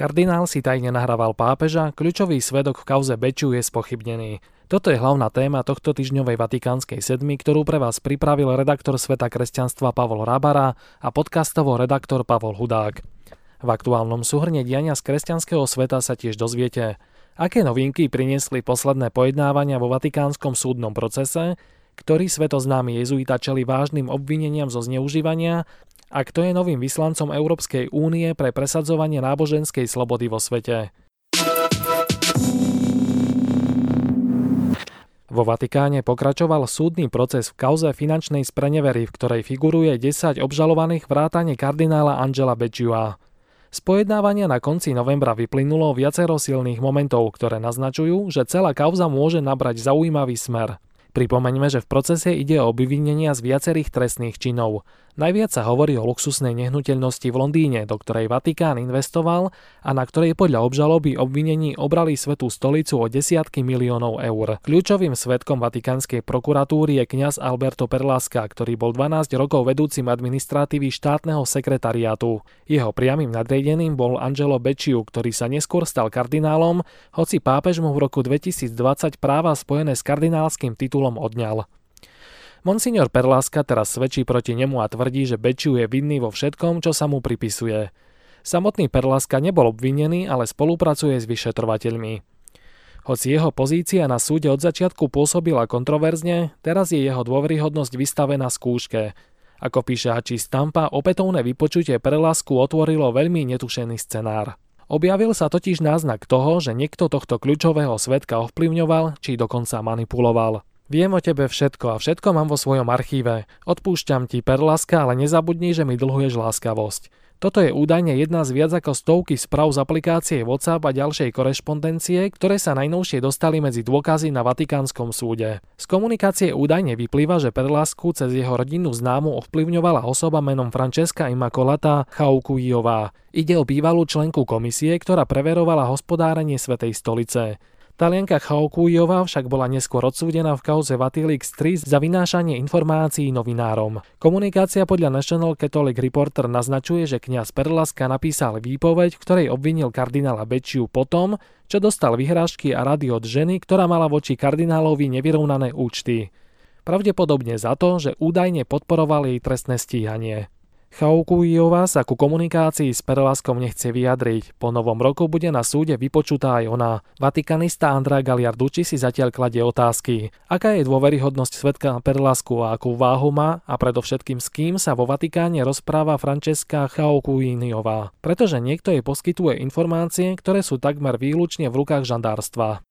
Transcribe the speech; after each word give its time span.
Kardinál 0.00 0.48
si 0.48 0.64
tajne 0.64 0.88
nahrával 0.96 1.36
pápeža, 1.36 1.92
kľúčový 1.92 2.40
svedok 2.40 2.80
v 2.80 2.88
kauze 2.88 3.20
Beču 3.20 3.52
je 3.52 3.60
spochybnený. 3.60 4.40
Toto 4.64 4.88
je 4.88 4.96
hlavná 4.96 5.28
téma 5.28 5.60
tohto 5.60 5.92
týždňovej 5.92 6.40
Vatikánskej 6.40 7.04
sedmy, 7.04 7.36
ktorú 7.36 7.68
pre 7.68 7.76
vás 7.76 8.00
pripravil 8.00 8.48
redaktor 8.56 8.96
Sveta 8.96 9.28
kresťanstva 9.28 9.92
Pavol 9.92 10.24
Rabara 10.24 10.72
a 11.04 11.08
podcastovo 11.12 11.76
redaktor 11.76 12.24
Pavol 12.24 12.56
Hudák. 12.56 13.04
V 13.60 13.68
aktuálnom 13.68 14.24
súhrne 14.24 14.64
diania 14.64 14.96
z 14.96 15.04
kresťanského 15.04 15.68
sveta 15.68 16.00
sa 16.00 16.16
tiež 16.16 16.40
dozviete, 16.40 16.96
aké 17.36 17.60
novinky 17.60 18.08
priniesli 18.08 18.64
posledné 18.64 19.12
pojednávania 19.12 19.76
vo 19.76 19.92
Vatikánskom 19.92 20.56
súdnom 20.56 20.96
procese, 20.96 21.60
ktorý 22.00 22.32
svetoznámy 22.32 22.96
jezuita 23.04 23.36
čeli 23.36 23.68
vážnym 23.68 24.08
obvineniam 24.08 24.72
zo 24.72 24.80
zneužívania 24.80 25.68
a 26.10 26.26
kto 26.26 26.42
je 26.42 26.52
novým 26.52 26.82
vyslancom 26.82 27.30
Európskej 27.30 27.94
únie 27.94 28.34
pre 28.34 28.50
presadzovanie 28.50 29.22
náboženskej 29.22 29.86
slobody 29.86 30.26
vo 30.26 30.42
svete. 30.42 30.90
Vo 35.30 35.46
Vatikáne 35.46 36.02
pokračoval 36.02 36.66
súdny 36.66 37.06
proces 37.06 37.54
v 37.54 37.62
kauze 37.62 37.86
finančnej 37.94 38.42
sprenevery, 38.42 39.06
v 39.06 39.14
ktorej 39.14 39.42
figuruje 39.46 39.94
10 39.94 40.42
obžalovaných 40.42 41.06
vrátane 41.06 41.54
kardinála 41.54 42.18
Angela 42.18 42.58
Becciua. 42.58 43.14
Z 43.70 43.78
pojednávania 43.86 44.50
na 44.50 44.58
konci 44.58 44.90
novembra 44.90 45.38
vyplynulo 45.38 45.94
viacero 45.94 46.34
silných 46.34 46.82
momentov, 46.82 47.30
ktoré 47.38 47.62
naznačujú, 47.62 48.34
že 48.34 48.42
celá 48.50 48.74
kauza 48.74 49.06
môže 49.06 49.38
nabrať 49.38 49.78
zaujímavý 49.78 50.34
smer. 50.34 50.82
Pripomeňme, 51.14 51.70
že 51.70 51.82
v 51.82 51.90
procese 51.90 52.34
ide 52.34 52.58
o 52.62 52.70
obvinenia 52.70 53.34
z 53.34 53.42
viacerých 53.42 53.94
trestných 53.94 54.38
činov. 54.38 54.86
Najviac 55.20 55.52
sa 55.52 55.68
hovorí 55.68 56.00
o 56.00 56.08
luxusnej 56.08 56.56
nehnuteľnosti 56.56 57.28
v 57.28 57.36
Londýne, 57.36 57.84
do 57.84 58.00
ktorej 58.00 58.32
Vatikán 58.32 58.80
investoval 58.80 59.52
a 59.84 59.90
na 59.92 60.08
ktorej 60.08 60.32
podľa 60.32 60.64
obžaloby 60.64 61.20
obvinení 61.20 61.76
obrali 61.76 62.16
svetú 62.16 62.48
stolicu 62.48 62.96
o 62.96 63.04
desiatky 63.04 63.60
miliónov 63.60 64.24
eur. 64.24 64.64
Kľúčovým 64.64 65.12
svetkom 65.12 65.60
vatikánskej 65.60 66.24
prokuratúry 66.24 67.04
je 67.04 67.04
kňaz 67.04 67.36
Alberto 67.36 67.84
Perlaska, 67.84 68.48
ktorý 68.48 68.80
bol 68.80 68.96
12 68.96 69.28
rokov 69.36 69.68
vedúcim 69.68 70.08
administratívy 70.08 70.88
štátneho 70.88 71.44
sekretariátu. 71.44 72.40
Jeho 72.64 72.88
priamým 72.96 73.28
nadriadeným 73.28 74.00
bol 74.00 74.16
Angelo 74.16 74.56
Becciu, 74.56 75.04
ktorý 75.04 75.36
sa 75.36 75.52
neskôr 75.52 75.84
stal 75.84 76.08
kardinálom, 76.08 76.80
hoci 77.12 77.44
pápež 77.44 77.84
mu 77.84 77.92
v 77.92 78.08
roku 78.08 78.24
2020 78.24 78.72
práva 79.20 79.52
spojené 79.52 79.92
s 79.92 80.00
kardinálskym 80.00 80.80
titulom 80.80 81.20
odňal. 81.20 81.68
Monsignor 82.60 83.08
Perláska 83.08 83.64
teraz 83.64 83.96
svedčí 83.96 84.28
proti 84.28 84.52
nemu 84.52 84.84
a 84.84 84.86
tvrdí, 84.92 85.24
že 85.24 85.40
Bečiu 85.40 85.80
je 85.80 85.88
vinný 85.88 86.20
vo 86.20 86.28
všetkom, 86.28 86.84
čo 86.84 86.92
sa 86.92 87.08
mu 87.08 87.24
pripisuje. 87.24 87.88
Samotný 88.44 88.92
Perláska 88.92 89.40
nebol 89.40 89.72
obvinený, 89.72 90.28
ale 90.28 90.44
spolupracuje 90.44 91.16
s 91.16 91.24
vyšetrovateľmi. 91.24 92.20
Hoci 93.08 93.32
jeho 93.32 93.48
pozícia 93.48 94.04
na 94.04 94.20
súde 94.20 94.52
od 94.52 94.60
začiatku 94.60 95.08
pôsobila 95.08 95.64
kontroverzne, 95.64 96.52
teraz 96.60 96.92
je 96.92 97.00
jeho 97.00 97.24
dôveryhodnosť 97.24 97.96
vystavená 97.96 98.52
skúške. 98.52 99.16
Ako 99.60 99.80
píše 99.80 100.12
Hači 100.12 100.36
Stampa, 100.36 100.92
opätovné 100.92 101.40
vypočutie 101.40 101.96
Perlásku 101.96 102.52
otvorilo 102.52 103.08
veľmi 103.12 103.44
netušený 103.56 103.96
scenár. 103.96 104.60
Objavil 104.84 105.32
sa 105.32 105.48
totiž 105.48 105.80
náznak 105.80 106.28
toho, 106.28 106.60
že 106.60 106.76
niekto 106.76 107.08
tohto 107.08 107.40
kľúčového 107.40 107.96
svetka 107.96 108.36
ovplyvňoval 108.44 109.16
či 109.24 109.40
dokonca 109.40 109.80
manipuloval. 109.80 110.60
Viem 110.90 111.14
o 111.14 111.22
tebe 111.22 111.46
všetko 111.46 111.86
a 111.94 112.00
všetko 112.02 112.34
mám 112.34 112.50
vo 112.50 112.58
svojom 112.58 112.90
archíve. 112.90 113.46
Odpúšťam 113.62 114.26
ti, 114.26 114.42
Perlaska, 114.42 115.06
ale 115.06 115.14
nezabudni, 115.22 115.70
že 115.70 115.86
mi 115.86 115.94
dlhuješ 115.94 116.34
láskavosť. 116.34 117.14
Toto 117.38 117.62
je 117.62 117.70
údajne 117.70 118.18
jedna 118.18 118.42
z 118.42 118.50
viac 118.52 118.74
ako 118.74 118.98
stovky 118.98 119.38
správ 119.38 119.70
z 119.70 119.86
aplikácie 119.86 120.42
WhatsApp 120.42 120.82
a 120.82 120.90
ďalšej 120.90 121.30
korešpondencie, 121.30 122.26
ktoré 122.34 122.58
sa 122.58 122.74
najnovšie 122.74 123.22
dostali 123.22 123.62
medzi 123.62 123.86
dôkazy 123.86 124.34
na 124.34 124.42
Vatikánskom 124.42 125.14
súde. 125.14 125.62
Z 125.78 125.86
komunikácie 125.86 126.50
údajne 126.50 126.98
vyplýva, 126.98 127.38
že 127.38 127.54
Perlasku 127.54 128.10
cez 128.10 128.34
jeho 128.34 128.58
rodinu 128.58 128.90
známu 128.90 129.30
ovplyvňovala 129.46 130.04
osoba 130.10 130.42
menom 130.42 130.74
Francesca 130.74 131.30
Immacolata 131.30 132.10
Chaukujová. 132.18 133.14
Ide 133.30 133.56
o 133.56 133.64
bývalú 133.64 134.10
členku 134.10 134.42
komisie, 134.42 134.98
ktorá 134.98 135.22
preverovala 135.22 135.86
hospodárenie 135.86 136.58
Svetej 136.58 136.98
stolice. 136.98 137.62
Talianka 138.00 138.40
Chaokujová 138.40 139.28
však 139.28 139.44
bola 139.44 139.68
neskôr 139.68 140.00
odsúdená 140.00 140.56
v 140.56 140.64
kauze 140.64 140.96
Vatilix 140.96 141.52
3 141.52 141.84
za 141.84 142.00
vynášanie 142.00 142.56
informácií 142.56 143.28
novinárom. 143.28 144.00
Komunikácia 144.16 144.88
podľa 144.88 145.20
National 145.20 145.52
Catholic 145.52 146.00
Reporter 146.00 146.48
naznačuje, 146.48 147.04
že 147.04 147.20
kňaz 147.20 147.52
Perlaska 147.52 148.08
napísal 148.08 148.56
výpoveď, 148.64 149.20
ktorej 149.20 149.52
obvinil 149.52 149.92
kardinála 149.92 150.48
Bečiu 150.48 150.88
potom, 150.88 151.36
čo 151.68 151.76
dostal 151.76 152.16
vyhrážky 152.16 152.72
a 152.72 152.88
rady 152.88 153.12
od 153.12 153.20
ženy, 153.20 153.60
ktorá 153.60 153.84
mala 153.84 154.08
voči 154.08 154.32
kardinálovi 154.32 155.20
nevyrovnané 155.20 155.76
účty. 155.76 156.32
Pravdepodobne 156.88 157.60
za 157.60 157.76
to, 157.76 158.00
že 158.00 158.16
údajne 158.16 158.64
podporoval 158.64 159.28
jej 159.28 159.44
trestné 159.44 159.76
stíhanie. 159.76 160.48
Chaukujová 160.90 161.86
sa 161.86 162.02
ku 162.02 162.18
komunikácii 162.18 162.90
s 162.90 163.00
Perlaskom 163.00 163.62
nechce 163.62 163.94
vyjadriť. 163.94 164.58
Po 164.58 164.74
novom 164.74 164.98
roku 164.98 165.30
bude 165.30 165.46
na 165.54 165.62
súde 165.62 165.94
vypočutá 165.94 166.60
aj 166.60 166.64
ona. 166.66 166.92
Vatikanista 167.22 167.94
Andrá 167.94 168.20
Galiarduči 168.26 168.82
si 168.82 168.98
zatiaľ 168.98 169.30
kladie 169.30 169.62
otázky. 169.62 170.34
Aká 170.50 170.74
je 170.74 170.84
dôveryhodnosť 170.84 171.52
svetka 171.54 171.90
Perlasku 172.02 172.66
a 172.66 172.74
akú 172.74 172.98
váhu 172.98 173.30
má 173.30 173.62
a 173.70 173.78
predovšetkým 173.78 174.42
s 174.42 174.50
kým 174.50 174.82
sa 174.82 174.98
vo 174.98 175.06
Vatikáne 175.06 175.62
rozpráva 175.62 176.18
Francesca 176.18 176.90
Chaukujiniová. 176.90 178.10
Pretože 178.18 178.58
niekto 178.58 178.90
jej 178.90 179.06
poskytuje 179.06 179.62
informácie, 179.62 180.34
ktoré 180.34 180.66
sú 180.66 180.82
takmer 180.82 181.16
výlučne 181.22 181.70
v 181.70 181.86
rukách 181.86 182.02
žandárstva. 182.02 182.82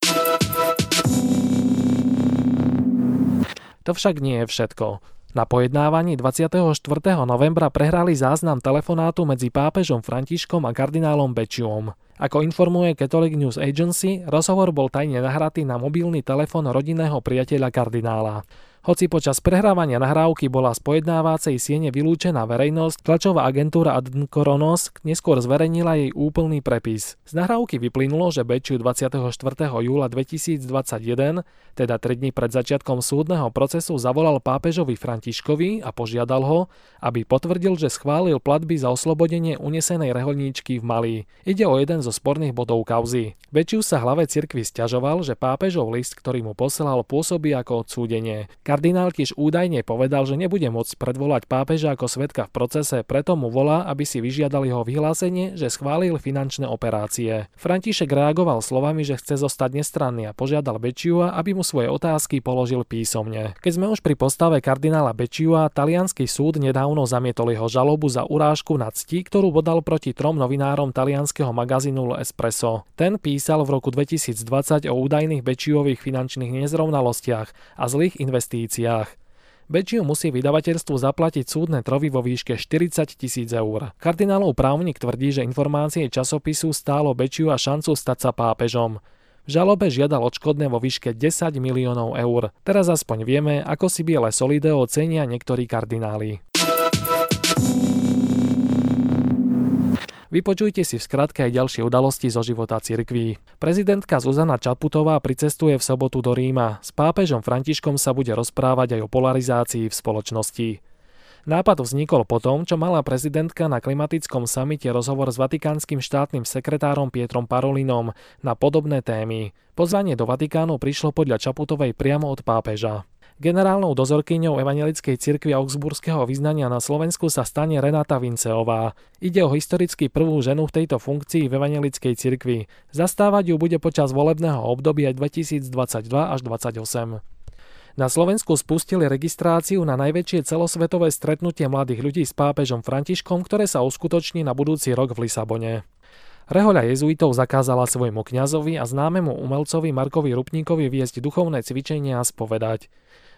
To 3.84 3.92
však 3.92 4.24
nie 4.24 4.46
je 4.46 4.48
všetko. 4.48 5.19
Na 5.30 5.46
pojednávaní 5.46 6.18
24. 6.18 6.74
novembra 7.22 7.70
prehrali 7.70 8.18
záznam 8.18 8.58
telefonátu 8.58 9.30
medzi 9.30 9.54
pápežom 9.54 10.02
Františkom 10.02 10.66
a 10.66 10.74
kardinálom 10.74 11.38
Bečiom. 11.38 11.94
Ako 12.20 12.44
informuje 12.44 13.00
Catholic 13.00 13.32
News 13.40 13.56
Agency, 13.56 14.28
rozhovor 14.28 14.76
bol 14.76 14.92
tajne 14.92 15.24
nahratý 15.24 15.64
na 15.64 15.80
mobilný 15.80 16.20
telefón 16.20 16.68
rodinného 16.68 17.24
priateľa 17.24 17.72
kardinála. 17.72 18.44
Hoci 18.80 19.12
počas 19.12 19.44
prehrávania 19.44 20.00
nahrávky 20.00 20.48
bola 20.48 20.72
z 20.72 20.80
pojednávacej 20.80 21.60
siene 21.60 21.92
vylúčená 21.92 22.48
verejnosť, 22.48 23.04
tlačová 23.04 23.44
agentúra 23.44 24.00
Adnkoronos 24.00 24.96
neskôr 25.04 25.36
zverejnila 25.44 26.00
jej 26.00 26.12
úplný 26.16 26.64
prepis. 26.64 27.20
Z 27.28 27.36
nahrávky 27.36 27.76
vyplynulo, 27.76 28.32
že 28.32 28.48
Bečiu 28.48 28.80
24. 28.80 29.20
júla 29.84 30.08
2021, 30.08 31.44
teda 31.76 31.96
3 32.00 32.20
dní 32.24 32.32
pred 32.32 32.56
začiatkom 32.56 33.04
súdneho 33.04 33.52
procesu, 33.52 34.00
zavolal 34.00 34.40
pápežovi 34.40 34.96
Františkovi 34.96 35.84
a 35.84 35.92
požiadal 35.92 36.48
ho, 36.48 36.60
aby 37.04 37.28
potvrdil, 37.28 37.76
že 37.76 37.92
schválil 37.92 38.40
platby 38.40 38.80
za 38.80 38.96
oslobodenie 38.96 39.60
unesenej 39.60 40.16
reholníčky 40.16 40.80
v 40.80 40.88
Mali. 40.88 41.16
Ide 41.44 41.68
o 41.68 41.76
jeden 41.76 42.00
zo 42.00 42.09
sporných 42.14 42.54
bodov 42.54 42.86
kauzy. 42.86 43.40
Bečiu 43.50 43.82
sa 43.82 43.98
hlave 43.98 44.30
cirkvi 44.30 44.62
stiažoval, 44.62 45.26
že 45.26 45.34
pápežov 45.34 45.90
list, 45.90 46.14
ktorý 46.14 46.46
mu 46.46 46.54
posielal, 46.54 47.02
pôsobí 47.02 47.50
ako 47.58 47.82
odsúdenie. 47.88 48.46
Kardinál 48.62 49.10
tiež 49.10 49.34
údajne 49.34 49.82
povedal, 49.82 50.30
že 50.30 50.38
nebude 50.38 50.70
môcť 50.70 51.02
predvolať 51.02 51.50
pápeža 51.50 51.98
ako 51.98 52.06
svetka 52.06 52.46
v 52.46 52.54
procese, 52.54 53.02
preto 53.02 53.34
mu 53.34 53.50
volá, 53.50 53.90
aby 53.90 54.06
si 54.06 54.22
vyžiadal 54.22 54.70
jeho 54.70 54.86
vyhlásenie, 54.86 55.58
že 55.58 55.74
schválil 55.74 56.22
finančné 56.22 56.70
operácie. 56.70 57.50
František 57.58 58.12
reagoval 58.12 58.62
slovami, 58.62 59.02
že 59.02 59.18
chce 59.18 59.42
zostať 59.42 59.82
nestranný 59.82 60.30
a 60.30 60.36
požiadal 60.38 60.78
Bečiua, 60.78 61.34
aby 61.34 61.58
mu 61.58 61.66
svoje 61.66 61.90
otázky 61.90 62.42
položil 62.44 62.86
písomne. 62.86 63.58
Keď 63.60 63.72
sme 63.76 63.88
už 63.90 64.06
pri 64.06 64.14
postave 64.14 64.62
kardinála 64.62 65.18
Bečiua, 65.18 65.74
talianský 65.74 66.30
súd 66.30 66.62
nedávno 66.62 67.04
zamietol 67.10 67.50
jeho 67.50 67.66
žalobu 67.66 68.08
za 68.08 68.28
urážku 68.28 68.78
na 68.78 68.94
cti, 68.94 69.26
ktorú 69.26 69.50
bodal 69.50 69.82
proti 69.82 70.14
trom 70.14 70.38
novinárom 70.38 70.94
talianského 70.94 71.50
magazínu 71.50 71.99
Espresso. 72.16 72.88
Ten 72.96 73.20
písal 73.20 73.68
v 73.68 73.76
roku 73.76 73.92
2020 73.92 74.88
o 74.88 74.96
údajných 74.96 75.44
Bečiových 75.44 76.00
finančných 76.00 76.64
nezrovnalostiach 76.64 77.76
a 77.76 77.84
zlých 77.92 78.16
investíciách. 78.24 79.20
Bečiu 79.70 80.02
musí 80.02 80.34
vydavateľstvu 80.34 80.98
zaplatiť 80.98 81.46
súdne 81.46 81.86
trovy 81.86 82.10
vo 82.10 82.26
výške 82.26 82.58
40 82.58 83.06
tisíc 83.14 83.54
eur. 83.54 83.94
Kardinálov 84.02 84.58
právnik 84.58 84.98
tvrdí, 84.98 85.30
že 85.30 85.46
informácie 85.46 86.10
časopisu 86.10 86.74
stálo 86.74 87.14
Bečiu 87.14 87.54
a 87.54 87.58
šancu 87.62 87.94
stať 87.94 88.18
sa 88.18 88.32
pápežom. 88.34 88.98
V 89.46 89.50
žalobe 89.54 89.94
žiadal 89.94 90.26
odškodné 90.26 90.74
vo 90.74 90.82
výške 90.82 91.14
10 91.14 91.54
miliónov 91.62 92.18
eur. 92.18 92.50
Teraz 92.66 92.90
aspoň 92.90 93.26
vieme, 93.30 93.56
ako 93.62 93.94
si 93.94 94.02
biele 94.02 94.34
solideo 94.34 94.82
cenia 94.90 95.30
niektorí 95.30 95.70
kardináli. 95.70 96.42
Vypočujte 100.30 100.86
si 100.86 101.02
v 101.02 101.06
skratke 101.10 101.42
aj 101.42 101.58
ďalšie 101.58 101.82
udalosti 101.82 102.30
zo 102.30 102.46
života 102.46 102.78
cirkví. 102.78 103.42
Prezidentka 103.58 104.22
Zuzana 104.22 104.62
Čaputová 104.62 105.18
pricestuje 105.18 105.74
v 105.74 105.82
sobotu 105.82 106.22
do 106.22 106.38
Ríma. 106.38 106.78
S 106.86 106.94
pápežom 106.94 107.42
Františkom 107.42 107.98
sa 107.98 108.14
bude 108.14 108.38
rozprávať 108.38 109.02
aj 109.02 109.02
o 109.02 109.10
polarizácii 109.10 109.90
v 109.90 109.98
spoločnosti. 109.98 110.70
Nápad 111.50 111.82
vznikol 111.82 112.30
potom, 112.30 112.62
čo 112.62 112.78
mala 112.78 113.02
prezidentka 113.02 113.66
na 113.66 113.82
klimatickom 113.82 114.46
samite 114.46 114.94
rozhovor 114.94 115.34
s 115.34 115.42
vatikánskym 115.42 115.98
štátnym 115.98 116.46
sekretárom 116.46 117.10
Pietrom 117.10 117.50
Parolinom 117.50 118.14
na 118.46 118.54
podobné 118.54 119.02
témy. 119.02 119.58
Pozvanie 119.74 120.14
do 120.14 120.30
Vatikánu 120.30 120.78
prišlo 120.78 121.10
podľa 121.10 121.42
Čaputovej 121.42 121.98
priamo 121.98 122.30
od 122.30 122.46
pápeža. 122.46 123.02
Generálnou 123.40 123.96
dozorkyňou 123.96 124.60
Evangelickej 124.60 125.16
cirkvi 125.16 125.56
Augsburského 125.56 126.28
vyznania 126.28 126.68
na 126.68 126.84
Slovensku 126.84 127.32
sa 127.32 127.48
stane 127.48 127.80
Renata 127.80 128.20
Vinceová. 128.20 128.92
Ide 129.24 129.48
o 129.48 129.56
historicky 129.56 130.12
prvú 130.12 130.44
ženu 130.44 130.68
v 130.68 130.84
tejto 130.84 131.00
funkcii 131.00 131.48
v 131.48 131.56
Evangelickej 131.56 132.20
cirkvi. 132.20 132.68
Zastávať 132.92 133.56
ju 133.56 133.56
bude 133.56 133.80
počas 133.80 134.12
volebného 134.12 134.60
obdobia 134.60 135.16
2022 135.16 135.72
až 136.12 136.40
2028. 136.44 137.24
Na 137.96 138.12
Slovensku 138.12 138.60
spustili 138.60 139.08
registráciu 139.08 139.88
na 139.88 139.96
najväčšie 139.96 140.44
celosvetové 140.44 141.08
stretnutie 141.08 141.72
mladých 141.72 142.04
ľudí 142.04 142.24
s 142.28 142.36
pápežom 142.36 142.84
Františkom, 142.84 143.48
ktoré 143.48 143.72
sa 143.72 143.88
uskutoční 143.88 144.44
na 144.44 144.52
budúci 144.52 144.92
rok 144.92 145.16
v 145.16 145.32
Lisabone. 145.32 145.88
Rehoľa 146.52 146.92
jezuitov 146.92 147.32
zakázala 147.38 147.88
svojmu 147.88 148.20
kňazovi 148.20 148.76
a 148.76 148.84
známemu 148.84 149.32
umelcovi 149.32 149.96
Markovi 149.96 150.36
Rupníkovi 150.36 150.92
viesť 150.92 151.24
duchovné 151.24 151.64
cvičenia 151.64 152.20
a 152.20 152.28
spovedať. 152.28 152.92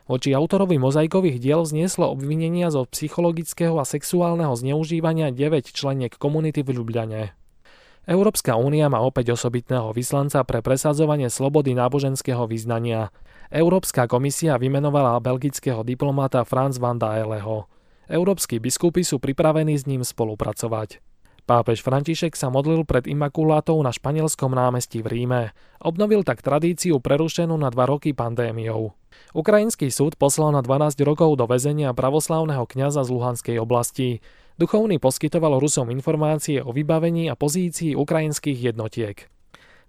Voči 0.09 0.33
autorovi 0.33 0.81
mozaikových 0.81 1.37
diel 1.37 1.61
znieslo 1.65 2.09
obvinenia 2.09 2.73
zo 2.73 2.85
psychologického 2.89 3.77
a 3.77 3.85
sexuálneho 3.85 4.53
zneužívania 4.57 5.29
9 5.29 5.69
členiek 5.69 6.13
komunity 6.17 6.65
v 6.65 6.81
Ljubljane. 6.81 7.23
Európska 8.09 8.57
únia 8.57 8.89
má 8.89 8.97
opäť 9.05 9.37
osobitného 9.37 9.93
vyslanca 9.93 10.41
pre 10.41 10.65
presadzovanie 10.65 11.29
slobody 11.29 11.77
náboženského 11.77 12.49
vyznania. 12.49 13.13
Európska 13.53 14.09
komisia 14.09 14.57
vymenovala 14.57 15.21
belgického 15.21 15.85
diplomata 15.85 16.41
Franz 16.41 16.81
van 16.81 16.97
Daeleho. 16.97 17.69
Európsky 18.09 18.57
biskupy 18.57 19.05
sú 19.05 19.21
pripravení 19.21 19.77
s 19.77 19.85
ním 19.85 20.01
spolupracovať. 20.01 21.10
Pápež 21.49 21.81
František 21.81 22.37
sa 22.37 22.53
modlil 22.53 22.85
pred 22.85 23.09
Imakulátou 23.09 23.81
na 23.81 23.89
španielskom 23.89 24.53
námestí 24.53 25.01
v 25.01 25.07
Ríme. 25.09 25.41
Obnovil 25.81 26.21
tak 26.21 26.45
tradíciu 26.45 27.01
prerušenú 27.01 27.57
na 27.57 27.73
dva 27.73 27.89
roky 27.89 28.13
pandémiou. 28.13 28.93
Ukrajinský 29.35 29.89
súd 29.89 30.15
poslal 30.15 30.55
na 30.55 30.61
12 30.63 31.01
rokov 31.03 31.35
do 31.35 31.45
väzenia 31.49 31.91
pravoslávneho 31.91 32.63
kňaza 32.69 33.03
z 33.03 33.09
Luhanskej 33.11 33.57
oblasti. 33.59 34.23
Duchovný 34.61 35.01
poskytoval 35.01 35.57
Rusom 35.57 35.89
informácie 35.89 36.61
o 36.61 36.69
vybavení 36.69 37.27
a 37.27 37.35
pozícii 37.35 37.97
ukrajinských 37.97 38.71
jednotiek. 38.71 39.25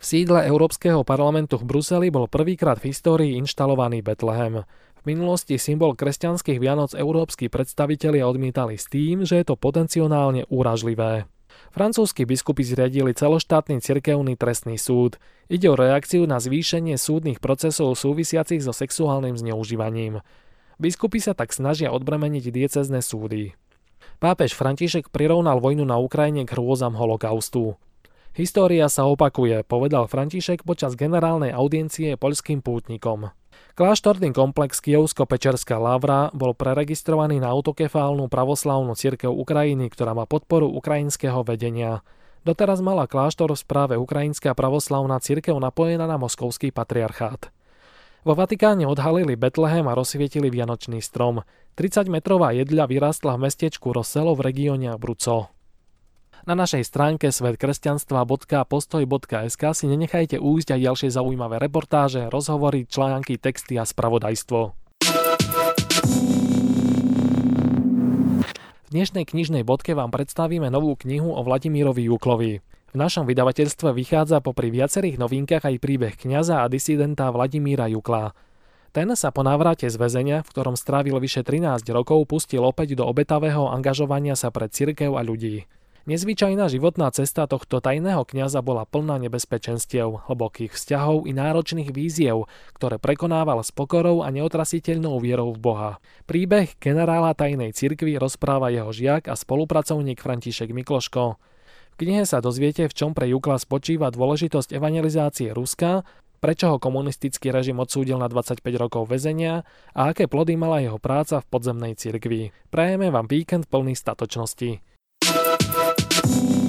V 0.02 0.04
sídle 0.04 0.42
Európskeho 0.48 1.06
parlamentu 1.06 1.62
v 1.62 1.68
Bruseli 1.68 2.10
bol 2.10 2.26
prvýkrát 2.26 2.82
v 2.82 2.90
histórii 2.90 3.38
inštalovaný 3.38 4.02
Betlehem. 4.02 4.66
V 4.98 5.02
minulosti 5.06 5.58
symbol 5.58 5.94
kresťanských 5.94 6.58
Vianoc 6.58 6.94
európsky 6.94 7.46
predstavitelia 7.46 8.26
odmietali 8.26 8.74
s 8.78 8.90
tým, 8.90 9.22
že 9.22 9.38
je 9.42 9.46
to 9.46 9.54
potenciálne 9.54 10.46
úražlivé. 10.50 11.26
Francúzski 11.70 12.26
biskupy 12.26 12.66
zriadili 12.66 13.14
celoštátny 13.14 13.78
cirkevný 13.78 14.34
trestný 14.34 14.74
súd. 14.74 15.22
Ide 15.46 15.70
o 15.70 15.78
reakciu 15.78 16.26
na 16.26 16.42
zvýšenie 16.42 16.98
súdnych 16.98 17.38
procesov 17.38 17.94
súvisiacich 17.94 18.66
so 18.66 18.74
sexuálnym 18.74 19.38
zneužívaním. 19.38 20.26
Biskupy 20.82 21.22
sa 21.22 21.38
tak 21.38 21.54
snažia 21.54 21.94
odbremeniť 21.94 22.50
diecezne 22.50 22.98
súdy. 22.98 23.54
Pápež 24.18 24.54
František 24.58 25.14
prirovnal 25.14 25.62
vojnu 25.62 25.86
na 25.86 25.98
Ukrajine 26.02 26.42
k 26.42 26.54
hrôzam 26.58 26.98
holokaustu. 26.98 27.78
História 28.32 28.88
sa 28.88 29.04
opakuje, 29.04 29.60
povedal 29.62 30.08
František 30.08 30.64
počas 30.64 30.96
generálnej 30.96 31.52
audiencie 31.52 32.16
poľským 32.16 32.64
pútnikom. 32.64 33.28
Kláštorný 33.72 34.36
komplex 34.36 34.84
Kievsko-Pečerská 34.84 35.80
Lavra 35.80 36.28
bol 36.36 36.52
preregistrovaný 36.52 37.40
na 37.40 37.48
autokefálnu 37.48 38.28
pravoslávnu 38.28 38.92
cirkev 38.92 39.32
Ukrajiny, 39.32 39.88
ktorá 39.88 40.12
má 40.12 40.28
podporu 40.28 40.68
ukrajinského 40.68 41.40
vedenia. 41.40 42.04
Doteraz 42.42 42.82
mala 42.82 43.06
kláštor 43.06 43.54
v 43.54 43.62
správe 43.62 43.94
Ukrajinská 43.96 44.52
pravoslavná 44.52 45.22
cirkev 45.22 45.56
napojená 45.62 46.10
na 46.10 46.18
moskovský 46.18 46.74
patriarchát. 46.74 47.54
Vo 48.22 48.34
Vatikáne 48.34 48.86
odhalili 48.86 49.34
Betlehem 49.34 49.86
a 49.90 49.98
rozsvietili 49.98 50.50
Vianočný 50.50 51.02
strom. 51.02 51.42
30-metrová 51.74 52.54
jedľa 52.54 52.86
vyrastla 52.86 53.34
v 53.34 53.50
mestečku 53.50 53.90
Roselo 53.90 54.34
v 54.38 54.46
regióne 54.46 54.94
Abruco. 54.94 55.50
Na 56.42 56.58
našej 56.58 56.90
stránke 56.90 57.30
svetkresťanstva.postoj.sk 57.30 59.62
si 59.78 59.86
nenechajte 59.86 60.42
újsť 60.42 60.74
aj 60.74 60.80
ďalšie 60.90 61.14
zaujímavé 61.14 61.62
reportáže, 61.62 62.26
rozhovory, 62.34 62.82
články, 62.82 63.38
texty 63.38 63.78
a 63.78 63.86
spravodajstvo. 63.86 64.74
V 68.74 68.88
dnešnej 68.90 69.22
knižnej 69.22 69.62
bodke 69.62 69.94
vám 69.94 70.10
predstavíme 70.10 70.66
novú 70.66 70.98
knihu 70.98 71.30
o 71.30 71.46
Vladimírovi 71.46 72.10
Juklovi. 72.10 72.58
V 72.90 72.96
našom 72.98 73.22
vydavateľstve 73.30 73.94
vychádza 73.94 74.42
popri 74.42 74.74
viacerých 74.74 75.22
novinkách 75.22 75.62
aj 75.62 75.78
príbeh 75.78 76.18
kňaza 76.18 76.58
a 76.60 76.66
disidenta 76.66 77.30
Vladimíra 77.30 77.86
Jukla. 77.86 78.34
Ten 78.90 79.14
sa 79.14 79.30
po 79.30 79.46
návrate 79.46 79.86
z 79.86 79.94
väzenia, 79.94 80.42
v 80.42 80.50
ktorom 80.50 80.74
strávil 80.74 81.22
vyše 81.22 81.46
13 81.46 81.86
rokov, 81.94 82.26
pustil 82.26 82.66
opäť 82.66 82.98
do 82.98 83.06
obetavého 83.06 83.70
angažovania 83.70 84.34
sa 84.34 84.50
pre 84.50 84.66
cirkev 84.66 85.14
a 85.14 85.22
ľudí. 85.22 85.70
Nezvyčajná 86.02 86.66
životná 86.66 87.14
cesta 87.14 87.46
tohto 87.46 87.78
tajného 87.78 88.26
kňaza 88.26 88.58
bola 88.58 88.82
plná 88.82 89.22
nebezpečenstiev, 89.22 90.26
hlbokých 90.26 90.74
vzťahov 90.74 91.30
i 91.30 91.32
náročných 91.32 91.94
víziev, 91.94 92.50
ktoré 92.74 92.98
prekonával 92.98 93.62
s 93.62 93.70
pokorou 93.70 94.26
a 94.26 94.34
neotrasiteľnou 94.34 95.22
vierou 95.22 95.54
v 95.54 95.62
Boha. 95.62 95.90
Príbeh 96.26 96.74
generála 96.82 97.38
tajnej 97.38 97.70
cirkvi 97.70 98.18
rozpráva 98.18 98.74
jeho 98.74 98.90
žiak 98.90 99.30
a 99.30 99.38
spolupracovník 99.38 100.18
František 100.18 100.74
Mikloško. 100.74 101.38
V 101.94 101.96
knihe 102.02 102.26
sa 102.26 102.42
dozviete, 102.42 102.90
v 102.90 102.96
čom 102.98 103.14
pre 103.14 103.30
Jukla 103.30 103.62
spočíva 103.62 104.10
dôležitosť 104.10 104.74
evangelizácie 104.74 105.54
Ruska, 105.54 106.02
prečo 106.42 106.74
ho 106.74 106.82
komunistický 106.82 107.54
režim 107.54 107.78
odsúdil 107.78 108.18
na 108.18 108.26
25 108.26 108.58
rokov 108.74 109.06
väzenia 109.06 109.62
a 109.94 110.10
aké 110.10 110.26
plody 110.26 110.58
mala 110.58 110.82
jeho 110.82 110.98
práca 110.98 111.38
v 111.38 111.46
podzemnej 111.46 111.94
cirkvi. 111.94 112.50
Prajeme 112.74 113.14
vám 113.14 113.30
víkend 113.30 113.70
plný 113.70 113.94
statočnosti. 113.94 114.91
thank 116.32 116.50
you 116.50 116.61